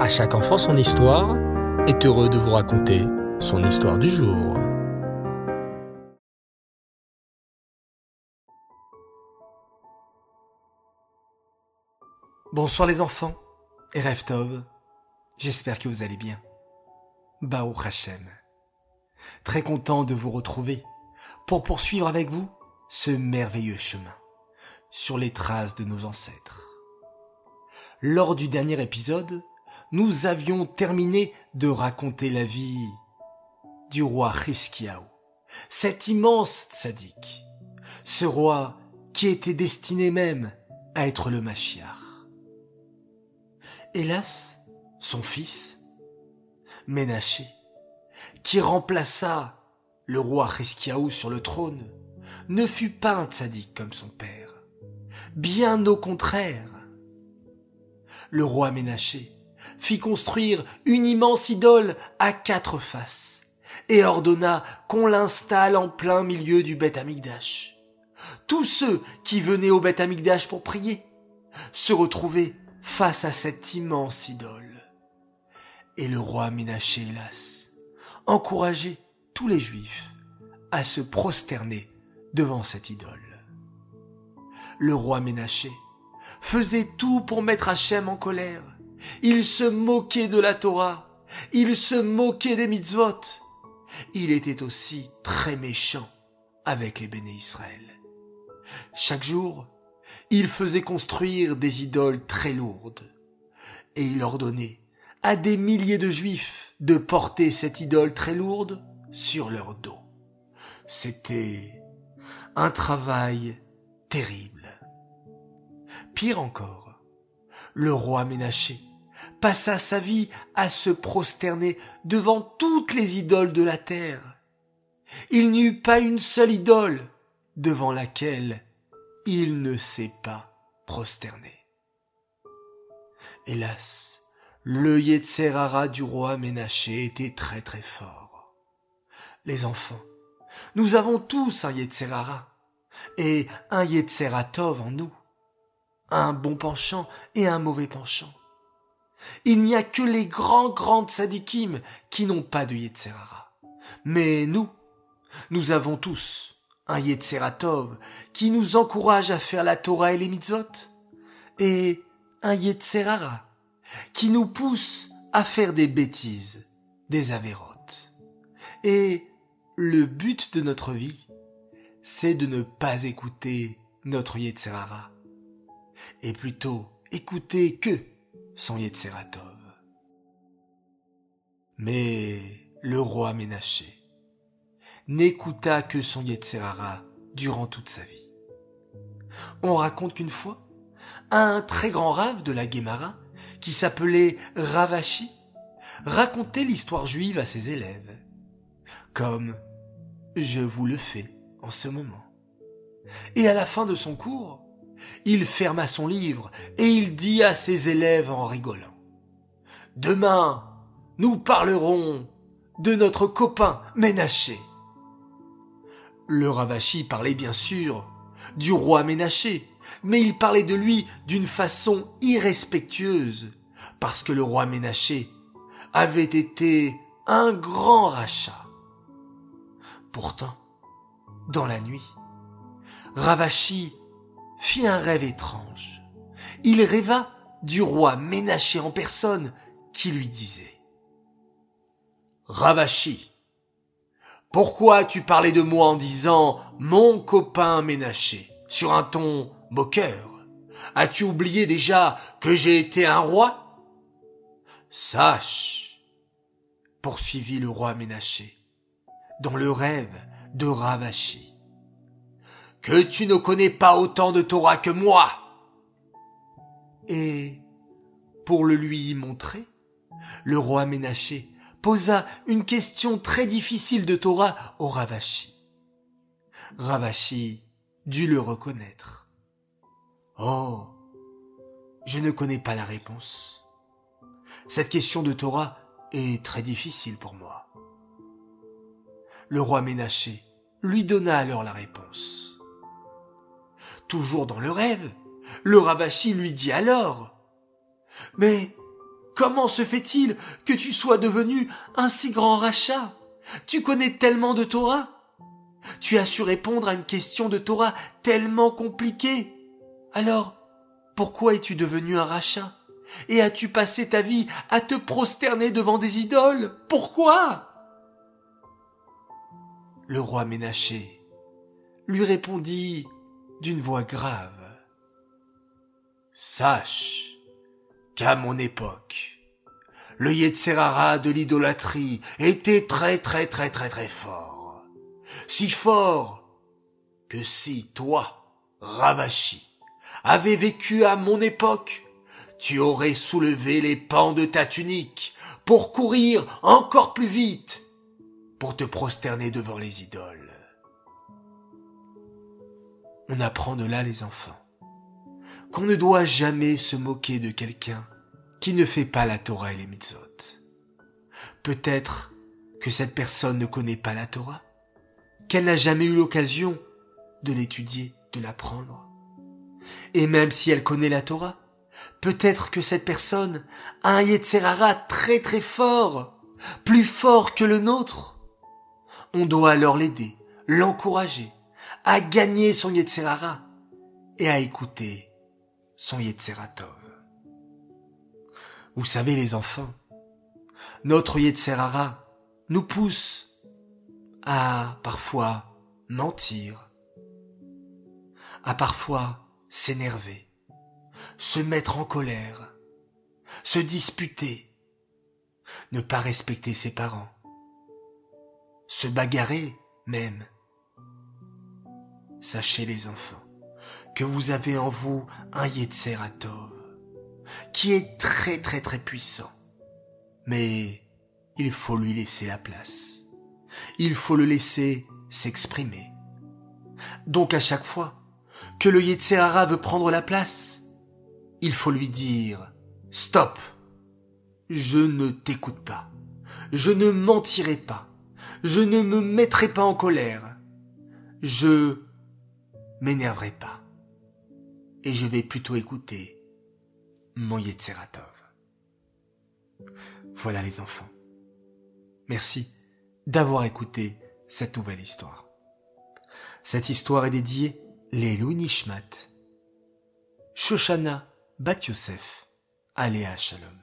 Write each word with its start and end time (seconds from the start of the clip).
À 0.00 0.08
chaque 0.08 0.34
enfant 0.34 0.56
son 0.56 0.78
histoire 0.78 1.36
est 1.86 2.06
heureux 2.06 2.30
de 2.30 2.38
vous 2.38 2.52
raconter 2.52 3.04
son 3.38 3.62
histoire 3.62 3.98
du 3.98 4.08
jour. 4.08 4.56
Bonsoir 12.54 12.88
les 12.88 13.02
enfants 13.02 13.34
et 13.92 14.00
Reftov, 14.00 14.62
j'espère 15.36 15.78
que 15.78 15.88
vous 15.88 16.02
allez 16.02 16.16
bien. 16.16 16.40
Baou 17.42 17.74
Hashem. 17.84 18.26
Très 19.44 19.60
content 19.60 20.04
de 20.04 20.14
vous 20.14 20.30
retrouver 20.30 20.82
pour 21.46 21.62
poursuivre 21.62 22.08
avec 22.08 22.30
vous 22.30 22.48
ce 22.88 23.10
merveilleux 23.10 23.76
chemin 23.76 24.14
sur 24.90 25.18
les 25.18 25.30
traces 25.30 25.74
de 25.74 25.84
nos 25.84 26.06
ancêtres. 26.06 26.64
Lors 28.00 28.34
du 28.34 28.48
dernier 28.48 28.80
épisode, 28.80 29.42
nous 29.92 30.26
avions 30.26 30.66
terminé 30.66 31.32
de 31.54 31.68
raconter 31.68 32.30
la 32.30 32.44
vie 32.44 32.88
du 33.90 34.02
roi 34.02 34.32
Hiskiaou, 34.46 35.04
cet 35.68 36.08
immense 36.08 36.68
tzaddik, 36.70 37.44
ce 38.04 38.24
roi 38.24 38.78
qui 39.12 39.28
était 39.28 39.54
destiné 39.54 40.10
même 40.10 40.52
à 40.94 41.08
être 41.08 41.30
le 41.30 41.40
Machiar. 41.40 42.26
Hélas, 43.94 44.58
son 45.00 45.22
fils, 45.22 45.80
Ménaché, 46.86 47.46
qui 48.42 48.60
remplaça 48.60 49.64
le 50.06 50.20
roi 50.20 50.48
Hiskiaou 50.58 51.10
sur 51.10 51.30
le 51.30 51.40
trône, 51.40 51.84
ne 52.48 52.66
fut 52.66 52.90
pas 52.90 53.14
un 53.14 53.26
tzaddik 53.26 53.74
comme 53.74 53.92
son 53.92 54.08
père. 54.08 54.54
Bien 55.34 55.84
au 55.86 55.96
contraire. 55.96 56.68
Le 58.30 58.44
roi 58.44 58.70
Ménaché 58.70 59.32
fit 59.78 59.98
construire 59.98 60.64
une 60.84 61.06
immense 61.06 61.48
idole 61.48 61.96
à 62.18 62.32
quatre 62.32 62.78
faces 62.78 63.46
et 63.88 64.04
ordonna 64.04 64.64
qu'on 64.88 65.06
l'installe 65.06 65.76
en 65.76 65.88
plein 65.88 66.22
milieu 66.22 66.62
du 66.62 66.76
Beth 66.76 66.96
Amikdash. 66.96 67.76
Tous 68.46 68.64
ceux 68.64 69.02
qui 69.24 69.40
venaient 69.40 69.70
au 69.70 69.80
Beth 69.80 70.00
Amikdash 70.00 70.48
pour 70.48 70.62
prier 70.62 71.02
se 71.72 71.92
retrouvaient 71.92 72.54
face 72.82 73.24
à 73.24 73.32
cette 73.32 73.74
immense 73.74 74.28
idole. 74.28 74.80
Et 75.96 76.08
le 76.08 76.18
roi 76.18 76.50
Ménaché, 76.50 77.02
hélas, 77.08 77.70
encourageait 78.26 78.98
tous 79.34 79.48
les 79.48 79.60
juifs 79.60 80.10
à 80.70 80.84
se 80.84 81.00
prosterner 81.00 81.90
devant 82.34 82.62
cette 82.62 82.90
idole. 82.90 83.18
Le 84.78 84.94
roi 84.94 85.20
Ménaché 85.20 85.70
faisait 86.40 86.88
tout 86.96 87.20
pour 87.20 87.42
mettre 87.42 87.68
Hachem 87.68 88.08
en 88.08 88.16
colère. 88.16 88.62
Il 89.22 89.44
se 89.44 89.64
moquait 89.64 90.28
de 90.28 90.38
la 90.38 90.54
Torah. 90.54 91.08
Il 91.52 91.76
se 91.76 91.94
moquait 91.94 92.56
des 92.56 92.66
mitzvot. 92.66 93.20
Il 94.14 94.30
était 94.30 94.62
aussi 94.62 95.10
très 95.22 95.56
méchant 95.56 96.08
avec 96.64 97.00
les 97.00 97.08
béné 97.08 97.32
Israël. 97.32 97.82
Chaque 98.94 99.24
jour, 99.24 99.66
il 100.30 100.48
faisait 100.48 100.82
construire 100.82 101.56
des 101.56 101.84
idoles 101.84 102.24
très 102.26 102.52
lourdes. 102.52 103.02
Et 103.96 104.04
il 104.04 104.22
ordonnait 104.22 104.80
à 105.22 105.36
des 105.36 105.56
milliers 105.56 105.98
de 105.98 106.08
juifs 106.08 106.74
de 106.80 106.96
porter 106.96 107.50
cette 107.50 107.80
idole 107.80 108.14
très 108.14 108.34
lourde 108.34 108.82
sur 109.10 109.50
leur 109.50 109.74
dos. 109.74 109.98
C'était 110.86 111.82
un 112.56 112.70
travail 112.70 113.60
terrible. 114.08 114.68
Pire 116.14 116.40
encore, 116.40 117.00
le 117.74 117.92
roi 117.92 118.24
Ménaché 118.24 118.80
passa 119.40 119.78
sa 119.78 119.98
vie 119.98 120.28
à 120.54 120.68
se 120.68 120.90
prosterner 120.90 121.78
devant 122.04 122.40
toutes 122.40 122.94
les 122.94 123.18
idoles 123.18 123.52
de 123.52 123.62
la 123.62 123.78
terre. 123.78 124.36
Il 125.30 125.50
n'y 125.50 125.62
eut 125.62 125.80
pas 125.80 125.98
une 125.98 126.18
seule 126.18 126.52
idole 126.52 127.08
devant 127.56 127.92
laquelle 127.92 128.62
il 129.26 129.60
ne 129.60 129.76
s'est 129.76 130.12
pas 130.22 130.52
prosterné. 130.86 131.54
Hélas, 133.46 134.22
le 134.62 135.00
Yetzerara 135.00 135.88
du 135.88 136.02
roi 136.02 136.36
Ménaché 136.36 137.04
était 137.04 137.34
très 137.34 137.60
très 137.60 137.82
fort. 137.82 138.54
Les 139.44 139.64
enfants, 139.64 140.00
nous 140.74 140.94
avons 140.94 141.18
tous 141.18 141.64
un 141.64 141.72
Yetzerara 141.72 142.48
et 143.16 143.46
un 143.70 143.84
Yetzeratov 143.84 144.82
en 144.82 144.90
nous, 144.90 145.12
un 146.10 146.32
bon 146.32 146.56
penchant 146.56 147.08
et 147.34 147.46
un 147.46 147.58
mauvais 147.58 147.86
penchant. 147.86 148.32
Il 149.44 149.62
n'y 149.62 149.74
a 149.74 149.82
que 149.82 150.02
les 150.02 150.26
grands 150.26 150.70
grands 150.70 151.06
tzadikim 151.06 151.80
qui 152.10 152.26
n'ont 152.26 152.42
pas 152.42 152.66
de 152.66 152.74
Yetzerara. 152.74 153.52
Mais 154.04 154.46
nous, 154.46 154.68
nous 155.50 155.72
avons 155.72 155.96
tous 155.96 156.56
un 156.86 156.98
Yetzeratov 156.98 157.98
qui 158.32 158.50
nous 158.50 158.76
encourage 158.76 159.30
à 159.30 159.38
faire 159.38 159.64
la 159.64 159.76
Torah 159.76 160.12
et 160.12 160.18
les 160.18 160.28
mitzvot, 160.28 160.88
et 161.58 162.02
un 162.42 162.54
Yetzerara 162.54 163.46
qui 164.12 164.30
nous 164.30 164.46
pousse 164.46 165.10
à 165.32 165.44
faire 165.44 165.72
des 165.72 165.86
bêtises, 165.86 166.66
des 167.08 167.32
avérotes. 167.32 168.14
Et 168.82 169.26
le 169.76 170.06
but 170.06 170.54
de 170.54 170.62
notre 170.62 170.92
vie, 170.92 171.28
c'est 172.02 172.34
de 172.34 172.46
ne 172.46 172.62
pas 172.62 173.04
écouter 173.04 173.78
notre 174.04 174.38
Yetzerara, 174.38 175.10
et 176.22 176.32
plutôt 176.32 176.86
écouter 177.12 177.76
que 177.76 178.00
son 178.60 178.76
Yetzeratov. 178.76 179.56
Mais 181.78 182.38
le 182.82 183.00
roi 183.00 183.32
Ménaché 183.32 183.98
n'écouta 185.08 185.80
que 185.80 186.02
son 186.02 186.22
Yetzerara 186.22 187.02
durant 187.34 187.66
toute 187.66 187.88
sa 187.88 188.02
vie. 188.02 188.30
On 189.62 189.74
raconte 189.74 190.12
qu'une 190.12 190.28
fois, 190.28 190.68
un 191.30 191.62
très 191.62 191.90
grand 191.90 192.10
rave 192.10 192.42
de 192.42 192.52
la 192.52 192.66
Guémara, 192.66 193.16
qui 193.62 193.72
s'appelait 193.72 194.36
Ravashi, 194.56 195.30
racontait 196.04 196.64
l'histoire 196.64 197.06
juive 197.06 197.38
à 197.38 197.46
ses 197.46 197.70
élèves, 197.70 198.14
comme 199.14 199.56
je 200.36 200.60
vous 200.60 200.84
le 200.84 200.98
fais 200.98 201.34
en 201.62 201.70
ce 201.70 201.88
moment. 201.88 202.26
Et 203.36 203.48
à 203.48 203.54
la 203.54 203.64
fin 203.64 203.86
de 203.86 203.94
son 203.94 204.16
cours, 204.16 204.69
il 205.24 205.44
ferma 205.44 205.86
son 205.86 206.06
livre 206.06 206.50
et 206.78 206.86
il 206.86 207.16
dit 207.16 207.42
à 207.42 207.54
ses 207.54 207.88
élèves 207.88 208.30
en 208.30 208.44
rigolant. 208.44 208.94
Demain, 209.96 210.64
nous 211.18 211.36
parlerons 211.36 212.26
de 212.78 212.94
notre 212.94 213.26
copain 213.26 213.82
Ménaché. 213.94 214.58
Le 216.26 216.48
Ravachi 216.48 217.04
parlait 217.04 217.34
bien 217.34 217.52
sûr 217.52 218.06
du 218.56 218.72
roi 218.72 219.02
Ménaché, 219.02 219.68
mais 220.02 220.22
il 220.22 220.38
parlait 220.38 220.62
de 220.62 220.74
lui 220.74 221.06
d'une 221.26 221.46
façon 221.46 222.08
irrespectueuse, 222.22 223.50
parce 223.98 224.22
que 224.22 224.32
le 224.32 224.42
roi 224.42 224.64
Ménaché 224.66 225.28
avait 225.92 226.24
été 226.24 226.94
un 227.26 227.52
grand 227.52 228.08
rachat. 228.08 228.64
Pourtant, 230.12 230.56
dans 231.48 231.66
la 231.66 231.80
nuit, 231.80 232.06
Ravachi 233.14 233.92
fit 234.60 234.86
un 234.86 234.98
rêve 234.98 235.24
étrange. 235.24 236.02
Il 236.62 236.82
rêva 236.82 237.30
du 237.62 237.82
roi 237.82 238.14
Ménaché 238.16 238.78
en 238.78 238.90
personne 238.90 239.52
qui 239.92 240.12
lui 240.12 240.28
disait 240.28 240.78
Ravachi, 242.44 243.32
pourquoi 244.52 244.98
as-tu 244.98 245.22
parlé 245.22 245.50
de 245.52 245.62
moi 245.62 245.86
en 245.86 245.96
disant 245.96 246.60
mon 246.78 247.20
copain 247.20 247.82
Ménaché 247.82 248.50
sur 248.68 248.92
un 248.92 249.02
ton 249.02 249.50
moqueur 249.70 250.46
As-tu 250.94 251.24
oublié 251.24 251.66
déjà 251.66 252.18
que 252.40 252.54
j'ai 252.54 252.78
été 252.78 253.06
un 253.06 253.20
roi 253.20 253.78
Sache, 254.90 256.00
poursuivit 257.00 257.60
le 257.60 257.68
roi 257.68 257.94
Ménaché, 257.94 258.58
dans 259.40 259.56
le 259.56 259.70
rêve 259.70 260.14
de 260.54 260.66
Ravachi, 260.66 261.49
que 262.82 263.02
tu 263.02 263.26
ne 263.26 263.36
connais 263.36 263.70
pas 263.70 263.96
autant 263.96 264.32
de 264.32 264.42
Torah 264.42 264.76
que 264.76 264.90
moi. 264.90 265.30
Et, 267.08 267.60
pour 268.46 268.64
le 268.64 268.74
lui 268.74 269.14
montrer, 269.14 269.66
le 270.44 270.58
roi 270.58 270.86
Ménaché 270.86 271.48
posa 271.82 272.26
une 272.46 272.64
question 272.64 273.18
très 273.18 273.46
difficile 273.46 274.06
de 274.06 274.16
Torah 274.16 274.56
au 274.78 274.88
Ravashi. 274.88 275.54
Ravashi 276.78 277.62
dut 278.06 278.26
le 278.26 278.40
reconnaître. 278.40 279.28
Oh, 280.38 280.86
je 282.06 282.18
ne 282.18 282.30
connais 282.30 282.58
pas 282.58 282.74
la 282.74 282.84
réponse. 282.84 283.64
Cette 284.68 284.88
question 284.88 285.22
de 285.22 285.32
Torah 285.32 285.78
est 286.12 286.44
très 286.44 286.62
difficile 286.62 287.16
pour 287.16 287.34
moi. 287.34 287.66
Le 289.48 289.60
roi 289.60 289.82
Ménaché 289.82 290.42
lui 290.82 291.04
donna 291.04 291.38
alors 291.38 291.62
la 291.62 291.72
réponse. 291.72 292.59
Toujours 294.10 294.46
dans 294.46 294.58
le 294.58 294.72
rêve, 294.72 295.08
le 295.62 295.78
Ravashi 295.78 296.34
lui 296.34 296.52
dit 296.52 296.72
alors 296.72 297.36
Mais 298.36 298.74
comment 299.36 299.68
se 299.68 299.84
fait-il 299.84 300.36
que 300.66 300.72
tu 300.72 300.92
sois 300.92 301.16
devenu 301.16 301.70
un 301.94 302.08
si 302.08 302.32
grand 302.32 302.56
rachat? 302.56 303.12
Tu 303.68 303.82
connais 303.82 304.16
tellement 304.16 304.52
de 304.52 304.64
Torah. 304.64 305.10
Tu 306.00 306.18
as 306.18 306.24
su 306.24 306.42
répondre 306.42 306.88
à 306.88 306.94
une 306.94 307.04
question 307.04 307.48
de 307.48 307.56
Torah 307.56 307.94
tellement 308.24 308.72
compliquée. 308.72 309.54
Alors, 310.12 310.56
pourquoi 311.14 311.54
es-tu 311.54 311.76
devenu 311.76 312.18
un 312.18 312.24
rachat? 312.24 312.72
Et 313.28 313.40
as-tu 313.40 313.68
passé 313.68 314.08
ta 314.08 314.22
vie 314.22 314.48
à 314.70 314.80
te 314.80 314.96
prosterner 314.96 315.70
devant 315.70 315.98
des 315.98 316.18
idoles? 316.18 316.76
Pourquoi 316.88 317.68
Le 320.08 320.20
roi 320.20 320.44
Ménaché 320.44 321.22
lui 322.08 322.24
répondit 322.24 323.06
d'une 323.60 323.80
voix 323.80 324.02
grave. 324.02 324.50
Sache 326.32 327.36
qu'à 328.14 328.36
mon 328.36 328.58
époque, 328.58 329.38
le 330.18 330.32
Yetzerara 330.32 331.18
de 331.18 331.30
l'idolâtrie 331.30 332.20
était 332.38 332.86
très 332.86 333.18
très 333.18 333.46
très 333.46 333.70
très 333.70 333.88
très 333.88 334.08
fort. 334.08 334.84
Si 335.46 335.70
fort 335.70 336.44
que 337.28 337.42
si 337.42 337.86
toi, 337.94 338.54
Ravashi, 338.80 339.66
avais 340.24 340.56
vécu 340.56 341.04
à 341.04 341.16
mon 341.16 341.40
époque, 341.40 342.02
tu 342.58 342.78
aurais 342.78 343.14
soulevé 343.14 343.80
les 343.80 343.96
pans 343.96 344.32
de 344.32 344.44
ta 344.44 344.66
tunique 344.66 345.34
pour 345.64 345.92
courir 345.92 346.60
encore 346.62 347.14
plus 347.14 347.26
vite, 347.26 347.82
pour 348.58 348.76
te 348.76 348.84
prosterner 348.84 349.50
devant 349.50 349.78
les 349.78 350.02
idoles. 350.02 350.59
On 353.32 353.40
apprend 353.40 353.76
de 353.76 353.84
là 353.84 354.02
les 354.02 354.22
enfants 354.22 354.56
qu'on 355.72 355.82
ne 355.82 355.94
doit 355.94 356.24
jamais 356.24 356.76
se 356.76 356.96
moquer 356.96 357.38
de 357.38 357.50
quelqu'un 357.50 358.04
qui 358.60 358.74
ne 358.74 358.84
fait 358.84 359.04
pas 359.04 359.24
la 359.24 359.38
Torah 359.38 359.72
et 359.72 359.76
les 359.76 359.86
mitzvot. 359.86 360.18
Peut-être 361.62 362.34
que 362.80 362.90
cette 362.90 363.14
personne 363.14 363.58
ne 363.58 363.66
connaît 363.66 363.96
pas 363.96 364.14
la 364.14 364.26
Torah, 364.26 364.62
qu'elle 365.48 365.64
n'a 365.64 365.76
jamais 365.76 366.06
eu 366.06 366.14
l'occasion 366.16 366.76
de 367.44 367.52
l'étudier, 367.52 368.14
de 368.32 368.40
l'apprendre. 368.40 369.08
Et 370.12 370.26
même 370.26 370.50
si 370.50 370.72
elle 370.72 370.82
connaît 370.82 371.08
la 371.08 371.22
Torah, 371.22 371.56
peut-être 372.20 372.70
que 372.70 372.80
cette 372.80 373.04
personne 373.04 373.64
a 374.02 374.16
un 374.16 374.22
Yetzerara 374.22 374.94
très 374.94 375.40
très 375.40 375.60
fort, 375.60 376.36
plus 376.84 377.04
fort 377.04 377.54
que 377.54 377.64
le 377.64 377.78
nôtre. 377.78 378.40
On 379.34 379.46
doit 379.46 379.70
alors 379.70 379.96
l'aider, 379.96 380.36
l'encourager, 380.66 381.52
à 382.04 382.20
gagner 382.20 382.72
son 382.72 382.92
Yetzerara 382.94 383.60
et 384.38 384.48
à 384.48 384.58
écouter 384.58 385.30
son 385.96 386.18
Yetzeratov. 386.18 386.96
Vous 388.96 389.04
savez 389.04 389.36
les 389.36 389.54
enfants, 389.54 389.92
notre 391.04 391.38
Yetzerara 391.38 392.26
nous 392.68 392.82
pousse 392.82 393.62
à 394.42 394.98
parfois 395.02 395.76
mentir, 396.08 396.90
à 398.64 398.74
parfois 398.74 399.46
s'énerver, 399.68 400.48
se 401.38 401.60
mettre 401.60 401.98
en 401.98 402.04
colère, 402.04 402.74
se 403.62 403.78
disputer, 403.78 404.74
ne 405.92 406.00
pas 406.00 406.20
respecter 406.20 406.74
ses 406.74 406.94
parents, 406.94 407.28
se 408.88 409.06
bagarrer 409.06 409.76
même. 410.06 410.44
Sachez 412.40 412.86
les 412.86 413.06
enfants 413.06 413.44
que 414.14 414.24
vous 414.24 414.50
avez 414.50 414.78
en 414.78 414.88
vous 414.88 415.26
un 415.52 415.66
Yetzeratov 415.66 416.70
qui 417.72 417.92
est 417.92 418.18
très 418.18 418.58
très 418.58 418.80
très 418.80 418.98
puissant. 418.98 419.50
Mais 420.46 421.02
il 421.58 421.70
faut 421.72 421.96
lui 421.96 422.14
laisser 422.14 422.46
la 422.46 422.58
place. 422.58 423.24
Il 423.98 424.14
faut 424.14 424.36
le 424.36 424.44
laisser 424.44 425.06
s'exprimer. 425.28 426.10
Donc 427.26 427.54
à 427.54 427.60
chaque 427.60 427.84
fois 427.84 428.14
que 428.78 428.88
le 428.88 429.02
Yetzerara 429.02 429.66
veut 429.66 429.80
prendre 429.80 430.10
la 430.10 430.22
place, 430.22 430.82
il 431.60 431.72
faut 431.72 431.90
lui 431.90 432.08
dire 432.08 432.72
Stop 433.10 433.58
Je 434.68 434.98
ne 434.98 435.30
t'écoute 435.30 435.80
pas. 435.80 436.10
Je 436.72 436.90
ne 436.90 437.10
mentirai 437.10 437.76
pas. 437.76 438.08
Je 438.64 438.80
ne 438.80 439.02
me 439.02 439.20
mettrai 439.20 439.68
pas 439.68 439.84
en 439.84 439.94
colère. 439.94 440.56
Je 441.42 442.09
m'énerverai 443.00 443.50
pas. 443.52 443.80
Et 445.04 445.14
je 445.14 445.26
vais 445.26 445.42
plutôt 445.42 445.76
écouter 445.76 446.42
mon 447.36 447.58
Yetzeratov. 447.58 448.44
Voilà 450.34 450.62
les 450.62 450.80
enfants. 450.80 451.08
Merci 452.28 452.72
d'avoir 453.26 453.64
écouté 453.64 454.18
cette 454.48 454.76
nouvelle 454.76 455.00
histoire. 455.00 455.46
Cette 456.62 456.88
histoire 456.88 457.24
est 457.24 457.30
dédiée 457.30 457.80
les 458.12 458.36
Nishmat, 458.36 459.28
Shoshana 460.54 461.32
Bat 461.58 461.86
Yosef, 461.88 462.48
Aléa 462.94 463.36
Shalom. 463.36 463.78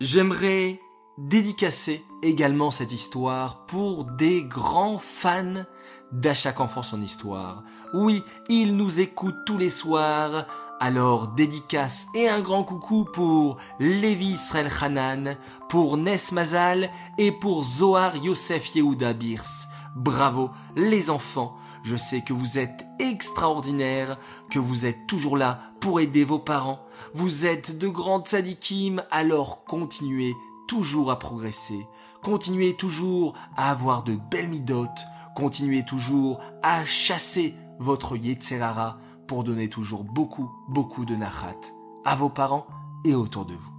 J'aimerais 0.00 0.80
dédicacer 1.18 2.04
également 2.22 2.70
cette 2.70 2.92
histoire 2.92 3.66
pour 3.66 4.04
des 4.04 4.44
grands 4.44 4.98
fans 4.98 5.64
d'À 6.12 6.34
chaque 6.34 6.60
enfant 6.60 6.82
son 6.82 7.00
histoire. 7.00 7.64
Oui, 7.94 8.22
ils 8.48 8.76
nous 8.76 9.00
écoutent 9.00 9.46
tous 9.46 9.56
les 9.56 9.70
soirs 9.70 10.46
alors 10.82 11.28
dédicace 11.28 12.08
et 12.12 12.28
un 12.28 12.40
grand 12.40 12.64
coucou 12.64 13.04
pour 13.04 13.56
Lévi 13.78 14.32
Israel 14.32 14.68
Hanan, 14.80 15.36
pour 15.68 15.96
Nes 15.96 16.32
Mazal 16.32 16.90
et 17.18 17.30
pour 17.30 17.62
Zohar 17.62 18.16
Yosef 18.16 18.74
Yehuda 18.74 19.12
Birs. 19.12 19.68
Bravo 19.94 20.50
les 20.74 21.08
enfants, 21.08 21.56
je 21.84 21.94
sais 21.94 22.22
que 22.22 22.32
vous 22.32 22.58
êtes 22.58 22.84
extraordinaires, 22.98 24.18
que 24.50 24.58
vous 24.58 24.84
êtes 24.84 25.06
toujours 25.06 25.36
là 25.36 25.60
pour 25.80 26.00
aider 26.00 26.24
vos 26.24 26.40
parents. 26.40 26.84
Vous 27.14 27.46
êtes 27.46 27.78
de 27.78 27.86
grandes 27.86 28.26
sadikim, 28.26 29.04
alors 29.12 29.64
continuez 29.64 30.34
toujours 30.72 31.10
à 31.10 31.18
progresser. 31.18 31.86
Continuez 32.22 32.72
toujours 32.72 33.34
à 33.56 33.70
avoir 33.70 34.04
de 34.04 34.14
belles 34.14 34.48
midotes. 34.48 35.06
Continuez 35.36 35.84
toujours 35.84 36.40
à 36.62 36.82
chasser 36.86 37.54
votre 37.78 38.16
Yetzerara 38.16 38.98
pour 39.26 39.44
donner 39.44 39.68
toujours 39.68 40.02
beaucoup, 40.02 40.50
beaucoup 40.70 41.04
de 41.04 41.14
nachat 41.14 41.60
à 42.06 42.16
vos 42.16 42.30
parents 42.30 42.66
et 43.04 43.14
autour 43.14 43.44
de 43.44 43.52
vous. 43.52 43.72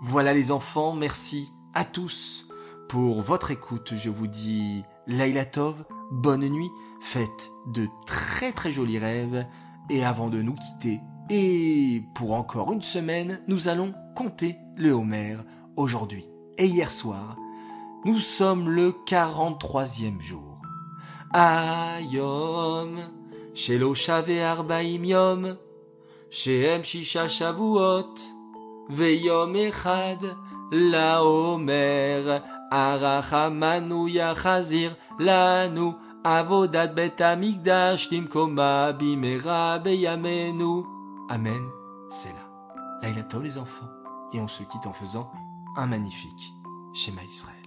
Voilà 0.00 0.34
les 0.34 0.52
enfants, 0.52 0.94
merci 0.94 1.52
à 1.74 1.84
tous 1.84 2.46
pour 2.88 3.20
votre 3.20 3.50
écoute. 3.50 3.94
Je 3.96 4.08
vous 4.08 4.28
dis 4.28 4.84
Laila 5.08 5.46
Tov, 5.46 5.84
bonne 6.12 6.48
nuit, 6.48 6.70
faites 7.00 7.50
de 7.66 7.88
très 8.06 8.52
très 8.52 8.70
jolis 8.70 9.00
rêves 9.00 9.44
et 9.90 10.04
avant 10.04 10.28
de 10.28 10.40
nous 10.42 10.54
quitter, 10.54 11.00
et 11.30 12.04
pour 12.14 12.32
encore 12.32 12.72
une 12.72 12.82
semaine, 12.82 13.40
nous 13.48 13.68
allons 13.68 13.92
compter 14.14 14.56
le 14.76 14.92
Homer 14.92 15.36
aujourd'hui 15.78 16.28
et 16.58 16.66
hier 16.66 16.90
soir, 16.90 17.36
nous 18.04 18.18
sommes 18.18 18.68
le 18.68 18.92
43e 19.06 20.20
jour. 20.20 20.60
Ayom, 21.32 22.96
Shelo 23.54 23.94
Shave 23.94 24.40
Arbaim 24.40 25.04
Yom, 25.04 25.56
Shehem 26.30 26.82
Shisha 26.82 27.28
Shavuot, 27.28 28.14
Veyom 28.88 29.54
Echad, 29.54 30.36
Laomer, 30.72 32.42
Arachamanu 32.70 34.08
Yachazir, 34.08 34.96
Lanu, 35.18 35.94
Avodat 36.24 36.88
Bet 36.88 37.20
Amigdash, 37.20 38.10
Nimkoma 38.10 38.92
Bimera 38.92 39.78
Beyamenu. 39.78 40.84
Amen, 41.30 41.62
c'est 42.08 42.30
là. 42.30 42.34
Là, 43.02 43.08
il 43.10 43.18
attend 43.18 43.40
les 43.40 43.58
enfants. 43.58 43.88
Et 44.32 44.40
on 44.40 44.48
se 44.48 44.62
quitte 44.62 44.86
en 44.86 44.92
faisant 44.92 45.30
un 45.78 45.86
magnifique 45.86 46.54
schéma 46.92 47.22
Israël. 47.22 47.57